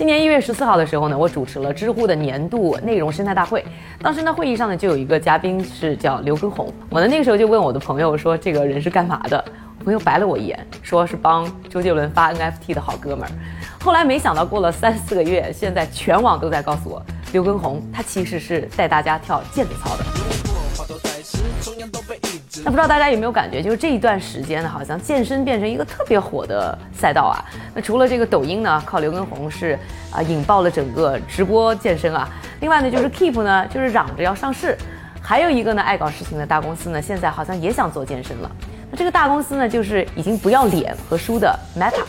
[0.00, 3.62] 今年一月十四号的时候呢，我主持了知乎的年度内容生态大会。
[4.00, 6.72] 当时呢，会议上呢就有一个嘉宾是叫刘畊宏。
[6.88, 9.44] 我呢那个时候就问我的朋友说，这个人是干嘛的？
[9.78, 13.30] 我朋友白了我一眼，说是帮周杰伦发 NFT 的好哥们儿。
[13.78, 17.02] 后来没想到过了三四个月，现在全网都在告诉我，
[17.34, 20.04] 刘畊宏他其实是带大家跳毽子操的。
[22.62, 27.40] 那不知道大家有没有感觉，就是这一段时间呢，好像健身变成一个特别火的赛道啊。
[27.74, 29.78] 那除了这个抖音呢，靠刘畊宏是
[30.12, 32.28] 啊引爆了整个直播健身啊。
[32.60, 34.76] 另外呢，就是 Keep 呢，就是嚷着要上市。
[35.22, 38.50] 还有一个呢，爱搞事情的大公司呢，现在好像也想做健身了。
[38.90, 42.02] 那这个大公司呢，就是已经不要脸和书的 Meta。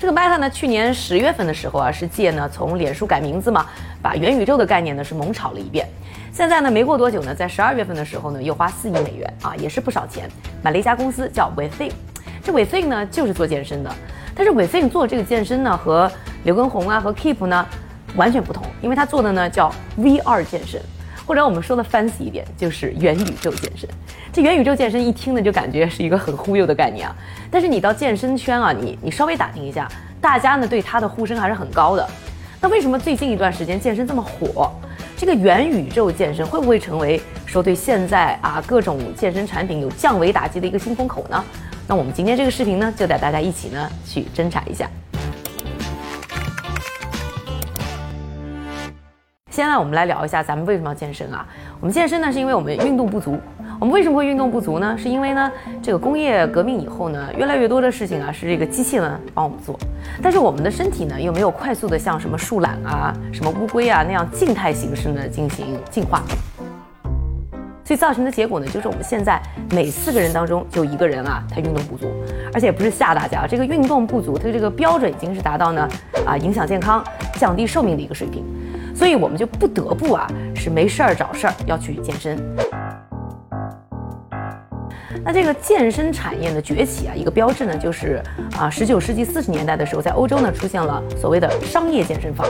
[0.00, 3.66] 这个 Meta 呢，去年十月份的时候啊，是借呢从脸书改名字嘛，
[4.02, 5.86] 把元宇宙的概念呢是猛炒了一遍。
[6.36, 10.28] 现在呢，没过多久呢，在十二月份的时候呢，又花四亿美元啊，也是不少钱，
[10.64, 11.92] 买了一家公司叫 Within。
[12.42, 13.94] 这 Within 呢，就是做健身的。
[14.34, 16.10] 但是 Within 做这个健身呢，和
[16.42, 17.64] 刘畊宏啊和 Keep 呢
[18.16, 20.82] 完全不同，因为他做的呢叫 VR 健身。
[21.24, 23.88] 或者我们说的 fancy 一点，就是元宇宙健身。
[24.32, 27.14] 这元宇宙健身一听呢，就感觉是一个很忽悠的概念啊。
[27.48, 29.88] 但是你到健身圈啊，你你稍微打听一下，
[30.20, 32.04] 大家呢对它的呼声还是很高的。
[32.60, 34.68] 那为什么最近一段时间健身这么火？
[35.16, 41.42] 这个元宇宙健身会不会成为说对现在啊各种健身产品有降维打击的一个新风口呢？
[41.86, 44.90] 那我们今天这个视频呢，就带大家一起呢去侦查一下。
[49.50, 51.46] 先来，我们来聊一下咱们为什么要健身啊？
[51.80, 53.38] 我们健身呢，是因为我们运动不足。
[53.80, 54.96] 我们为什么会运动不足呢？
[54.96, 55.50] 是因为呢，
[55.82, 59.78] 这个工业革命以后呢，越来越多的事情啊，是这个机器呢帮我们做，
[60.22, 66.22] 但是我们的身体呢，又没有快速的像什么树懒啊、什么乌龟啊那样静态形式呢进行进化。
[67.84, 69.38] 所以造成的结果呢，就是我们现在
[69.72, 72.06] 每四个人当中就一个人啊，他运动不足，
[72.54, 75.86] 而且不是吓大家，这个运动不足，它的这个标准已经是达到呢
[76.24, 78.44] 啊影响健康、降低寿命的一个水平。
[78.94, 82.38] 所以我们就不得不啊，是没事儿找事儿要去健身。
[85.26, 88.22] 那这个健身产业的崛起啊，一个标志呢，就是
[88.58, 92.46] 啊，十九世纪四十年代的时候，在欧洲呢出现了所谓的商业健身房。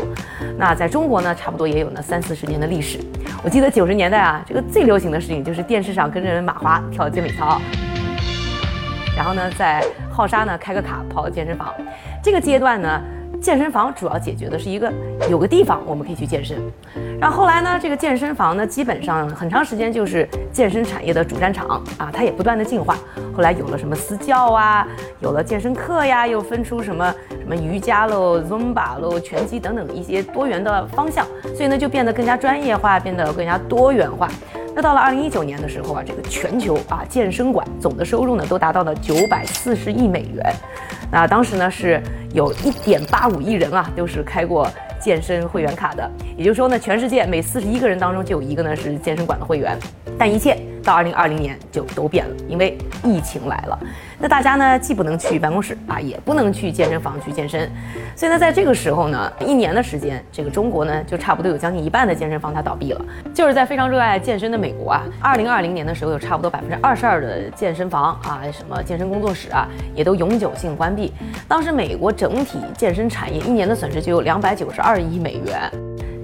[0.58, 2.98] 那在中国呢，差不多也有呢三四十年的历史。
[3.44, 7.60] 我记得九十年代啊，这个最流行的事情就是电视上跟着人马华跳健美操，
[9.16, 11.72] 然后呢，在浩沙呢开个卡跑健身房。
[12.24, 13.00] 这个阶段呢。
[13.44, 14.91] 健身房主要解决的是一个
[15.28, 16.56] 有个地方我们可以去健身，
[17.21, 21.69] 然后后来呢，这个健身房呢，基本上很长时间就是健身产业的主战场
[21.99, 22.97] 啊，它也不断的进化，
[23.37, 24.88] 后来有了什么私教啊，
[25.21, 34.26] 有了健身课呀，又分出什么什么瑜伽喽、Zumba 喽、拳击等等一些多元的方向，所以呢就变得更加专业化，变得更加多元化。
[34.75, 40.55] 那到了二零一九年的时候啊，这个全球啊健身馆总的收入呢都达到了九百四十亿美元。
[41.10, 44.69] 那当时呢是有一点八五亿人啊，都是开过
[45.00, 46.10] 健身会员卡的。
[46.37, 49.78] 也就是说呢，全世界每四十一个人当中就有一个呢是健身馆的会员。
[50.19, 53.78] 但一切到二零二零年就都变了，因为疫情来了。
[54.18, 57.70] 那大家呢，既不能去办公室啊，也不能去健身房去健身，
[58.14, 63.04] 所以呢，在这个时候呢，一年的时间，这个中国呢，就差不多有将近一半的健身房它倒闭了。
[63.34, 71.12] 就是在非常热爱健身的美国啊，二零二零年的时候，有差不多百分之二十二的健身房啊，什么健身工作室啊，也都永久性关闭。
[71.48, 75.70] 当时美国整体健身产业一年的损失就有两百九十二亿美元。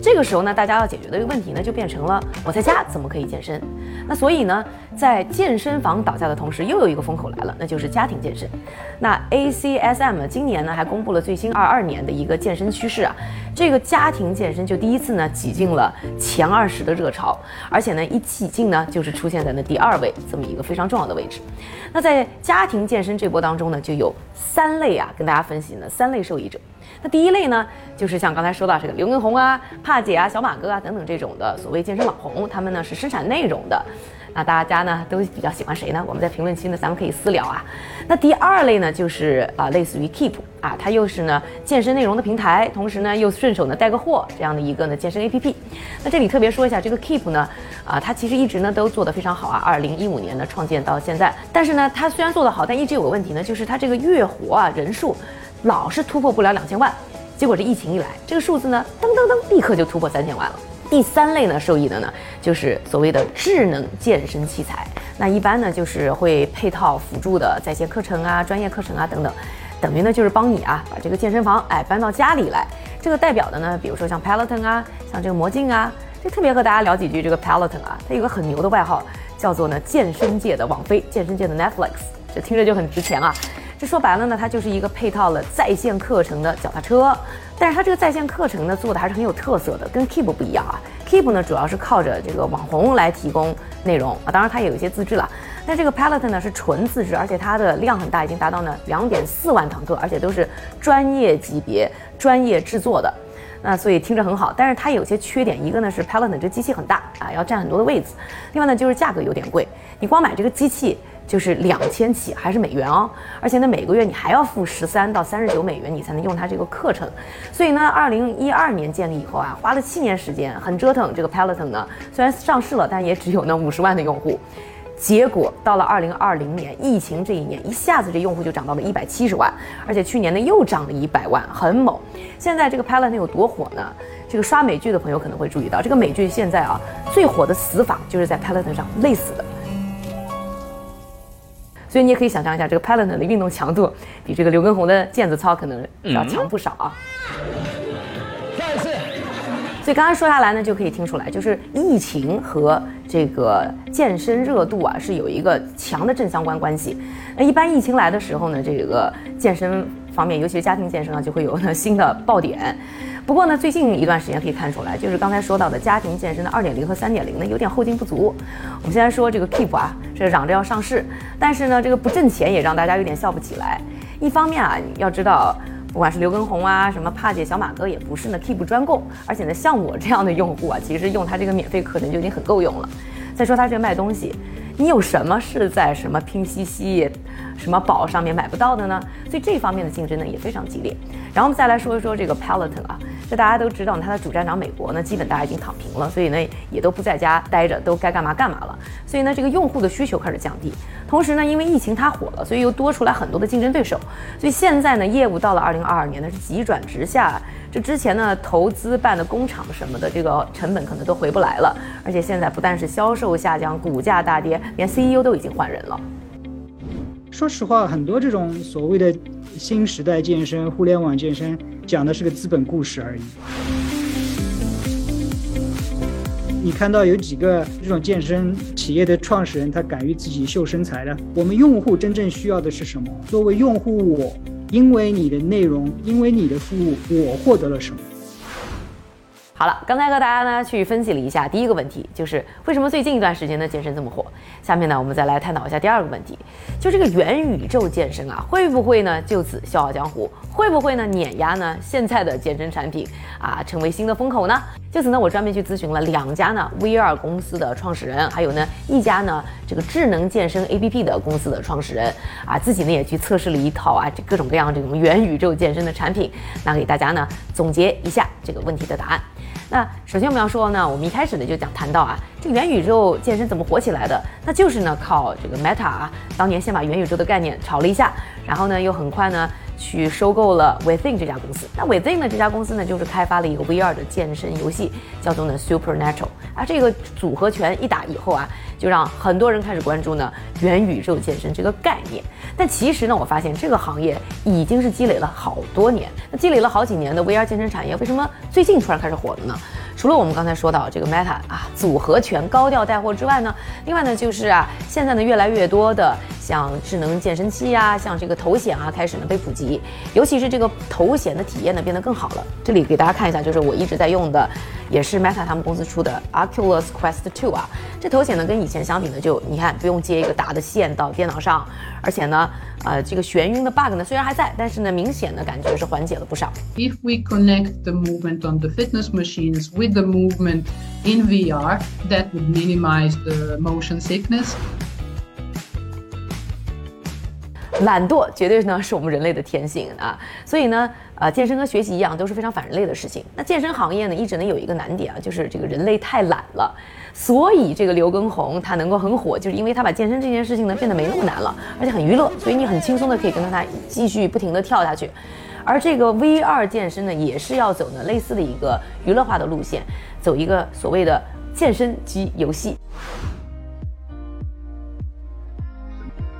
[0.02, 3.60] 这个时候呢，大家要解决的一个问题呢，就变成了我在家怎么可以健身？
[4.08, 4.64] 那所以呢，
[4.96, 8.48] 在健身房倒下的同时，又有一个风口来了，那就是家庭健身。
[8.98, 13.14] 那 ACSM 今年呢，还公布了最新二二年的一个健身趋势啊，
[13.54, 21.40] 这个家庭健身就第一次呢挤进了前二十的热潮，而且呢一挤进呢就是出现在那第二位这么一个非常重要的位置。
[21.92, 26.58] 那在家庭健身这波当中呢，就有三类啊，跟大家分析呢三类受益者。
[27.02, 27.66] 那第一类呢，
[27.96, 33.82] 就是像刚才说到这个刘畊宏啊、帕姐啊、小马哥啊等等这种的所谓健身网红，他们呢是生产内容的。
[34.32, 36.04] 那大家呢都比较喜欢谁呢？
[36.06, 37.64] 我们在评论区呢咱们可以私聊啊。
[38.06, 45.52] 那第二类呢就是啊类似于 Keep 啊，它又是呢健身内容的平台，同时呢又顺手呢带个货这样的一个呢健身 APP。
[46.04, 47.48] 那这里特别说一下，这个 Keep 呢
[47.84, 49.60] 啊它其实一直呢都做得非常好啊。
[49.64, 55.16] 二零一五年呢创建到现在，但是呢它虽然做得好，但一直有个问题呢，就是它这个月活啊人数。
[55.62, 56.92] 老是突破不了两千万，
[57.36, 60.54] 结果这疫情一来，这个数字呢，噔噔噔，立刻就突破三千万了。
[60.88, 64.86] 第三类呢，受益的呢，就是所谓的智能健身器材。
[65.18, 69.32] 那一般呢，就是会配套辅助的在线课程啊、专业课程啊等等，
[69.80, 72.66] 等于呢就是帮你啊把这个健身房哎搬到家里来。
[73.02, 75.92] 这个代表的呢，比如说像 Peloton 啊，像这个魔镜啊，
[76.24, 79.02] 就特别和大家聊几句这个 Peloton 啊，它有个很牛的外号，
[79.38, 81.90] 叫做呢健身界的网飞，健身界的 Netflix，
[82.34, 83.32] 这听着就很值钱啊。
[83.80, 87.16] 这说白了呢，它就是一个配套了在线课程的脚踏车，
[87.58, 90.78] 但是它这个在线课程呢做的还是很有特色的，跟 Keep 不一样啊。
[91.08, 95.26] Keep 呢主要是靠着这个网红来提供内容啊，当然它也有一些自制了。
[95.66, 100.46] 但这个 Peloton 呢是纯自制，而且它的量很大，已经达到呢两点四万堂课，而且都是
[100.78, 103.10] 专业级别、专业制作的。
[103.62, 108.08] 那所以听着很好，但是它有些缺点，一个呢是 Peloton 这机器很大啊，要占很多的位置；
[108.52, 109.66] 另外呢就是价格有点贵，
[109.98, 110.98] 你光买这个机器
[111.30, 113.08] 就是两千起，还是美元哦，
[113.40, 117.08] 而且呢每个月你还要付十三到三十九美元，你才能用它这个课程。
[117.52, 121.14] 所以呢，二零一二年建立以后啊，花了七年时间，很折腾。
[121.14, 124.40] 这个 Peloton 呢虽然上市了，但也只有那五十万的用户。
[124.96, 129.54] 结果到了二零二零年，疫情这一年，一下子这用户就涨到了一百七十万，
[129.86, 131.96] 而且去年呢又涨了一百万，很猛。
[132.40, 133.92] 现在这个 Peloton 有多火呢？
[134.28, 136.80] 这个刷美剧的朋友可能会注意到，这个美剧现在啊
[137.12, 139.44] 最火的死法就是在 Peloton 上累死的。
[141.90, 143.92] 所以你也可以想象一下，这个 Peloton 的运动强度
[144.24, 146.94] 比这个刘畊宏的毽子操可能要强不少啊。
[149.82, 156.96] 所以刚刚说下来呢，就可以听出来，就是疫情和这个健身热度啊是有一个强的正相关关系。
[157.36, 162.78] 那一般疫情来的时候呢，这个健身方面，尤其是家庭健身啊，就会有呢新的爆点。
[163.30, 168.34] 不过呢，最近一段时间可以看出来，就是刚才说到的家庭健身的二点零和三点零呢，有点后劲不足。
[168.82, 171.06] 我们现在说这个 Keep 啊，是嚷着要上市，
[171.38, 173.80] 但是呢，这个不挣钱也让大家有点笑不起来。
[174.18, 175.56] 一方面啊，要知道。
[175.92, 182.88] 不管是刘畊宏啊，什么帕姐、小马哥也不是呢，Keep 专供，而且呢，像我这样的用户啊，其实用他这个免费课程就已经很够用了。
[183.36, 184.34] 再说他这个卖东西，
[184.76, 187.08] 你有什么是在什么拼夕夕、
[187.56, 189.00] 什么宝上面买不到的呢？
[189.28, 190.96] 所以这方面的竞争呢也非常激烈。
[191.34, 192.98] 然后我们再来说一说这个 Peloton 啊。
[193.30, 198.76] 这大家都知道，它的主站长美国呢，基本大家已经躺平了，所以呢也都不在家待着，都该干嘛干嘛了。
[199.06, 200.72] 所以呢，这个用户的需求开始降低。
[201.06, 204.00] 同时呢，因为疫情它火了，所以又多出来很多的竞争对手。
[204.36, 207.40] 所以现在呢，业务到了二零二二年呢是急转直下。
[207.70, 211.72] 这之前呢，投资办的工厂什么的，这个成本可能都回不来了。
[212.04, 216.00] 而且现在不但是销售下降，股价大跌，连 CEO 都已经换人了。
[217.30, 219.14] 说实话，很多这种所谓的
[219.56, 221.56] 新时代健身、互联网健身。
[221.86, 223.20] 讲的是个资本故事而已。
[226.62, 231.16] 你看到有几个这种健身企业的创始人，他敢于自己秀身材的？
[231.34, 233.08] 我们用户真正需要的是什么？
[233.26, 234.32] 作为用户，我
[234.70, 237.98] 因为你的内容，因为你的服务，我获得了什么？
[239.60, 244.24] 好了，刚才和大家呢去分析了一下第一个问题，就是为什么最近一段时间的健身这么火。
[244.62, 246.38] 下面呢，我们再来探讨一下第二个问题，
[246.80, 250.30] 就这个元宇宙健身啊，会不会呢就此笑傲江湖？
[250.50, 253.06] 会不会呢碾压呢现在的健身产品
[253.38, 254.58] 啊，成为新的风口呢？
[254.90, 262.10] 就此呢，我专门去咨询了两家呢 VR 公司的创始人，还有呢一家呢这个智能健身 APP 的公司的创始人
[262.46, 266.32] 啊，自己呢也去测试了一套啊这各种各样这种元宇宙健身的产品，
[266.64, 269.20] 那给大家呢总结一下这个问题的答案。
[269.70, 274.20] 那首先我们要说呢，我们一开始呢就讲谈到啊，这个元宇宙健身怎么火起来的？
[274.44, 278.12] 那就是呢靠这个 Meta 啊，当年先把元宇宙的概念炒了一下，
[278.46, 279.48] 然后呢又很快呢。
[279.82, 281.66] 去收购了 Within 这家公司。
[281.74, 286.28] 那 Within 呢这家公司呢，就是开发了一个 VR 的健身游戏，叫做呢 Supernatural。
[286.54, 288.46] 啊，这个组合拳一打以后啊，
[288.78, 292.22] 就让很多人开始关注呢元宇宙健身这个概念。
[292.58, 299.58] 但其实呢，我发现这个行业已经是积累了好多年，那积累了好几年的 VR 健身产业，为什么最近突然开始火了呢？
[300.00, 303.54] 除了我们刚才说到这个 Meta 啊组合拳高调带货之外呢，
[303.84, 309.78] 另外呢就是啊，现在呢越来越多的像智能健身器啊，像这个头显啊开始呢被普及，
[310.14, 312.46] 尤其是这个头显的体验呢变得更好了。
[312.64, 314.48] 这里给大家看一下，就是我一直在用的，
[314.88, 317.68] 也是 Meta 他们公司出的 Oculus Quest 2啊。
[318.00, 321.62] 这头显呢跟以前相比呢，就你看不用接一个大的线到电脑上，
[322.00, 322.48] 而且呢。
[322.82, 326.50] 呃，这个眩晕的 bug 呢虽然还在，但是呢，明显的感觉是缓解了不少。
[326.76, 330.66] If we connect the movement on the fitness machines with the movement
[331.04, 334.54] in VR, that would minimize the motion sickness.
[337.82, 343.24] 懒惰绝对呢是我们人类的天性啊，所以呢，呃，健身和学习一样都是非常反人类的事情。
[343.34, 346.74] 那健身行业呢一直呢有一个难点啊，就是这个人类太懒了。
[347.14, 355.10] 所以这个刘畊宏他能够很火，就是因为他把健身这件事情呢变得没那么难了，而且很娱乐，所以你很轻松的可以跟着他继续不停的跳下去。
[355.64, 359.82] 而这个 VR 健身呢也是要走呢类似的一个娱乐化的路线，
[360.20, 361.22] 走一个所谓的
[361.54, 362.76] 健身机游戏。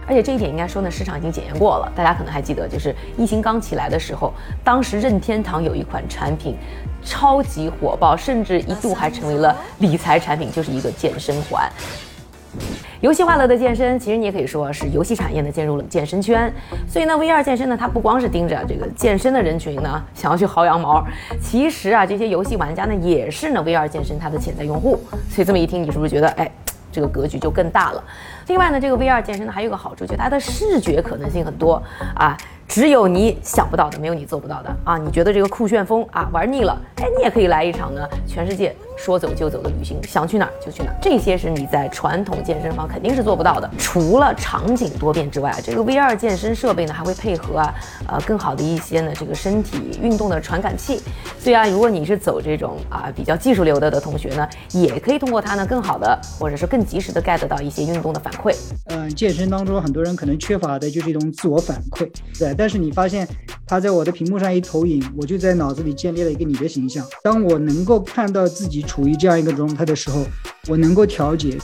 [0.07, 1.93] 而且这一点应该说呢，市场已经检验过了。
[1.95, 4.33] 大家可能还记得，就是疫情刚起来的时候，
[4.65, 6.57] 当时任天堂有一款产品
[7.05, 11.71] 超级火爆，甚至一度还成为了理财产品，就是一个健身环。
[13.01, 16.53] 游戏化了的健身，其实你也可以说是游戏产业呢进入了健身圈。
[16.87, 21.03] 所以呢，VR 健身呢，它不光是盯着这个健身的人群呢想要去薅羊毛，
[21.41, 25.01] 其实啊，这些游戏玩家呢也是呢 VR 健身它的潜在用户。
[25.31, 26.51] 所以这么一听，你是不是觉得哎，
[26.93, 28.05] 这个格局就更大了？
[28.49, 31.83] 另外呢，这个 VR 健身呢还有个好处，就是它的视觉可能性很多
[32.15, 32.37] 啊。
[32.69, 34.97] 只有你想不到的，没有你做不到的啊！
[34.97, 40.97] 你觉得这个酷炫风啊玩腻了，哎，你也可以来一场呢，全世界说走就走的旅行，想去哪儿就去哪儿。
[41.01, 43.71] 这些是你在传统健身房肯定是做不到的。
[43.79, 47.75] 除了场景多变之外，这个 VR 健身设备呢还会配合啊，
[48.07, 51.01] 呃，更好的一些呢这个身体运动的传感器。
[51.39, 58.55] 所以啊，如果你是走这种啊比较技术流的的同学呢，也可以通过它呢更好的或者是更及时的 get 到一些运动的反馈。
[58.89, 62.07] 嗯，健身当中很多人可能缺乏的就是一种自我反馈，
[62.39, 62.55] 对。
[62.55, 63.27] 但是你发现，
[63.67, 67.07] 它在我的屏幕上一投影，我就在脑子里建立了一个你的形象。
[67.23, 70.25] 当我能够看到自己处于这样一个状态的时候，
[70.67, 71.57] 我能够调节。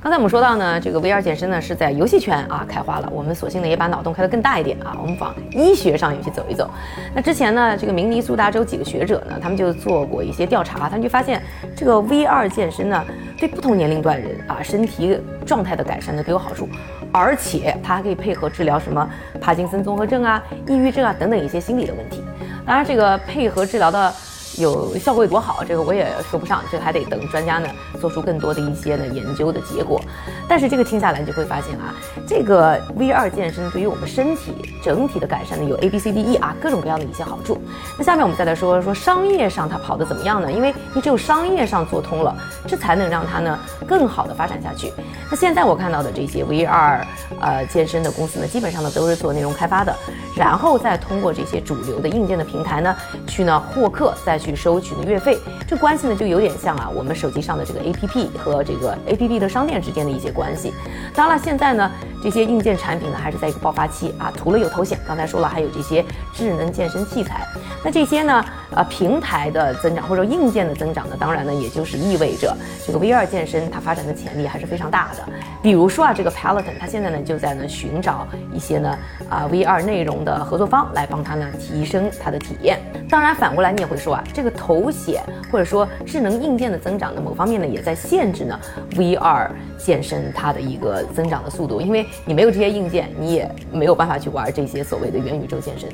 [0.00, 6.70] 刚才我们说到呢，这个 VR 健身呢是在游戏圈啊开花了，我们索性呢也把脑洞开得更大一点啊，我们往医学上也去走一走。
[7.14, 11.42] 那之前呢，这个明尼苏达州几个学者呢，他们就做过一些调查，他们就发现
[11.76, 13.04] 这个 VR 健身呢，
[13.36, 16.66] 对不同年龄段人啊身体状态的改善呢都有好处。
[17.12, 19.06] 而且它还可以配合治疗什么
[19.40, 22.22] 帕金森综合症啊、抑郁症啊等等一些心理的问题。
[22.64, 24.10] 当然，这个配合治疗的。
[24.58, 27.68] 有效果有多好，这个我也说不上，这个还得等专家呢
[28.00, 30.00] 做出更多的一些呢研究的结果。
[30.48, 31.94] 但是这个听下来，你就会发现啊，
[32.26, 37.60] 这个 VR 健身对于我们身体整体的改善呢，有 A B C D E 啊各种各样的一些好处。
[37.96, 40.50] 那下面我们再来说说商业上它跑得怎么样呢？
[40.50, 42.36] 因为你只有商业上做通了，
[42.66, 44.92] 这才能让它呢更好的发展下去。
[45.30, 47.04] 那现在我看到的这些 VR
[47.40, 49.94] 呃健身的公司呢，基本上呢都是做内容开发的，
[50.38, 52.94] 然后再通过这些主流的硬件的平台呢
[53.26, 54.54] 去呢获客，再去。
[54.58, 60.74] 收取的月费，这关系呢就有点像啊，我们手机上的这个 A P P 和这个 A P P 的商店之间的一些关系。
[61.14, 61.88] 当然了，现在呢
[62.20, 64.98] 这些硬件产品呢还是在一个爆发期啊，除了有头显。
[65.06, 66.04] 刚才说了，还有这些
[66.34, 67.46] 智能健身器材。
[67.84, 72.56] 那这些呢，啊，平台的增长或者硬件的增长呢，当然呢也就是意味着
[72.86, 75.24] 这个 V R 健身它发展的潜力还是非常大的。
[75.62, 78.98] 比如说啊，这个 Peloton 它现在呢就在呢寻找一些呢
[79.28, 82.78] 啊 V R 内容的合作方来帮它呢提升它的体验。
[83.10, 84.24] 当然反过来你也会说啊。
[84.34, 88.60] 这个头显或者说智能硬件的增长呢，某方面呢也在限制呢
[88.92, 95.88] VR 健身它的一个增长的速度，因为你没有这些硬件，你也没有办法去玩这些所谓的元宇宙健身。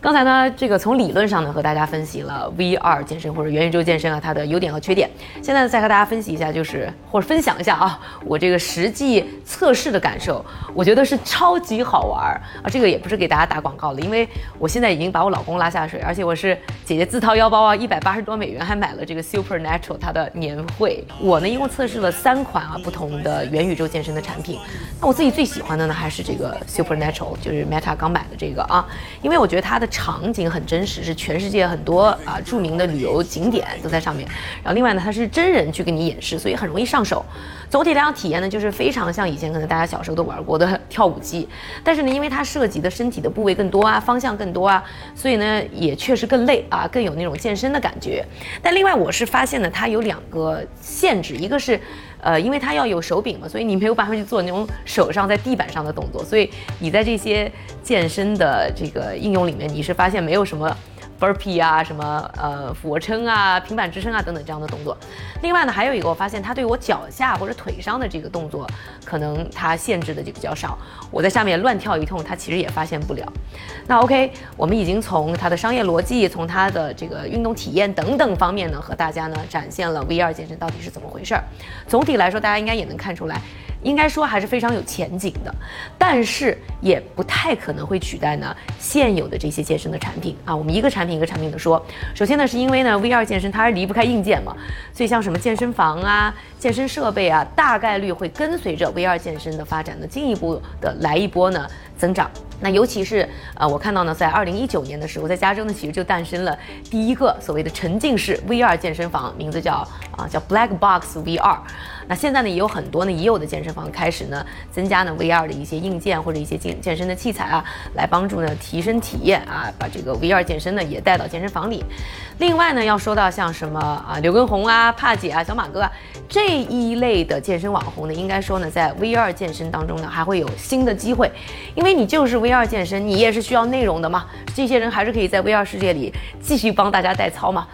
[0.00, 5.10] 刚才呢，这个从理论上呢和大家分析了 VR 健身或者元宇宙健身啊它的优点和缺点。
[5.42, 12.70] 现在再和大家分析一下，就是或者分享一下啊，我这个实际测试的感受，我觉得是超级好玩啊。
[12.70, 21.04] 这个也不是给大家打广告了，因为我现在已经把我老公拉下水，而且我是姐姐自掏腰包啊，一百八十多美元还买了这个 Supernatural 它的年会。
[21.20, 24.60] 我呢一共测试了三款啊不同的元宇宙健身的产品。
[25.00, 28.86] 那我自己最喜欢的呢还是这个 Supernatural，就是 Meta 刚买的这个啊，
[29.22, 29.87] 因为我觉得它的。
[29.90, 34.28] 场景很真实，是全世界很多啊著名的旅游景点都在上面。
[34.62, 37.24] 然后另外呢，它是真人去给你演示，所以很容易上手。
[37.70, 41.48] 总体来讲，体验呢就是非常像以前可能大家小时候都玩过的跳舞机。
[41.84, 44.82] 但是呢，因为它涉及的身体的部位更多啊，方向更多啊，
[45.14, 48.24] 所以呢也确实更累啊，更有那种健身的感觉。
[48.62, 51.78] 但另外我是发现呢，它有两个限制，一个是。
[52.20, 57.50] 呃，因为它要有手柄嘛，所以你没有办法去做那种手上在地板上的动作，所以你在这些
[57.82, 60.76] 健身的这个应用里面，你是发现没有什么。
[61.18, 64.96] Burpee 啊，什么呃俯卧撑啊、平板支撑啊等等这样的动作。
[65.42, 68.66] 另外呢，还有一个我发现它对我脚下或者腿上的这个动作，
[69.04, 70.78] 可能它限制的就比较少。
[71.10, 73.24] 我在下面乱跳一通，它其实也发现不了。
[73.86, 81.42] 那 OK，我们已经从它的商业逻辑、从它的这个运动体验等等方面呢，和大家呢展现了 VR 健身到底是怎么回事儿。
[81.86, 83.40] 总体来说，大家应该也能看出来。
[83.82, 85.54] 应该说还是非常有前景的，
[85.96, 90.54] 但是也不太可能会取代呢现有的这些健身的产品啊。
[90.54, 94.56] 我们一个产品一个产品的说，首先呢是因为呢 VR 健身它是离不开硬件嘛，
[94.92, 101.66] 所以像什么健身房啊、健身设备啊，大概率会跟随着 VR 健身的发展呢进一步的来一波呢
[101.98, 102.30] 增长。
[102.60, 106.58] 那尤其是呃，我看到呢，在二零一九年的时候，在加州呢，其实就诞生了
[106.90, 109.86] 第一个所谓的沉浸式 VR 健身房，名字叫
[110.16, 111.58] 啊叫 Black Box VR。
[112.08, 117.62] 那现在呢，也有很多呢已有的健身房开始呢增加呢 VR 的一些硬件或者一些健健身的器材啊，
[117.94, 121.84] 来帮助呢提升体验啊，把这个 VR 健身呢也带到健身房里。
[122.38, 125.92] 另外呢，要说到像什么啊刘畊宏啊、帕姐啊、小马哥啊
[126.28, 131.30] 这一类的健身网红呢，应该说呢，在 VR 健身当中呢还会有新的机会，
[131.76, 137.66] 因为因为你就是 VR 健身，你也是需要内容的嘛，这些人还是可以在 VR 世界里继续帮大家代操嘛。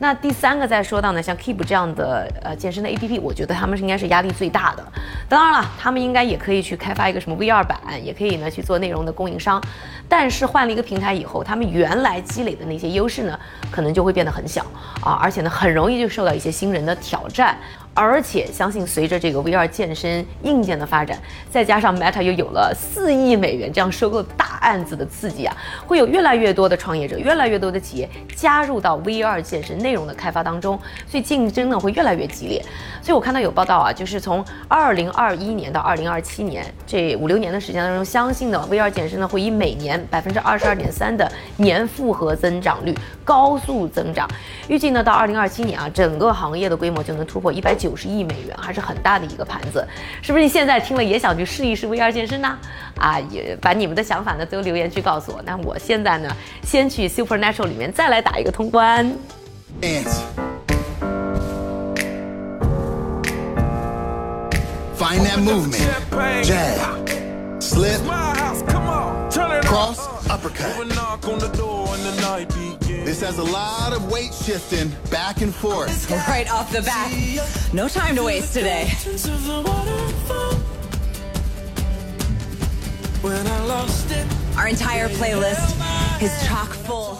[0.00, 4.84] 那第三个再说到呢，像 Keep 这样的呃健身的 APP，我觉得他们是应该是压力最大的。
[5.28, 9.62] 当然了，他们应该也可以去开发一个什么 VR 版，也可以呢去做内容的供应商。
[10.08, 13.38] 但是换了一个平台以后，他们原来积累的那些优势呢，
[13.70, 14.66] 可能就会变得很小
[15.00, 17.56] 啊，而且呢，很容易就受到一些新人的挑战。
[17.92, 21.18] 而且相信随着这个 VR 健身硬件的发展，
[21.50, 25.56] 再加上 Meta 又有了四亿美元这样收购大案子的刺激啊，
[25.86, 32.64] 会有越来越多的创业者、越来越多的企业加入到 VR 健身内容的开发当中，所以竞争呢会越来越激烈。
[33.02, 42.94] 所以我看到有报道啊，就是从二零二一年到二零二七年这五六年的时间当中，相信呢 VR 健身呢会以每年百分之二十二点三的年复合增长率
[43.24, 44.28] 高速增长，
[44.68, 49.82] 预计呢到二零二七年啊，整个行业的规模就能突破一百九十亿美元，还是很大的一个盘子。
[50.20, 52.58] 是不是你现在听了也想去试一试 VR 健身呢？
[52.98, 55.40] 啊，也把你们的想法呢都留言区告诉我。
[55.46, 56.28] 那我现在呢，
[56.62, 59.10] 先去 Supernatural 里面再来打一个通关。
[59.80, 60.20] Dance.
[64.98, 65.80] Find that movement.
[66.44, 67.08] Jab.
[67.58, 68.02] Slip.
[68.06, 70.44] My house, come on, turn it Cross, up.
[70.44, 70.76] uppercut.
[72.90, 73.06] Have a knock on the door and the night begins.
[73.06, 76.10] This has a lot of weight shifting back and forth.
[76.28, 77.72] Right off the bat.
[77.72, 78.86] No time to waste today.
[83.22, 84.26] When I lost it.
[84.56, 87.18] Our entire playlist is chock full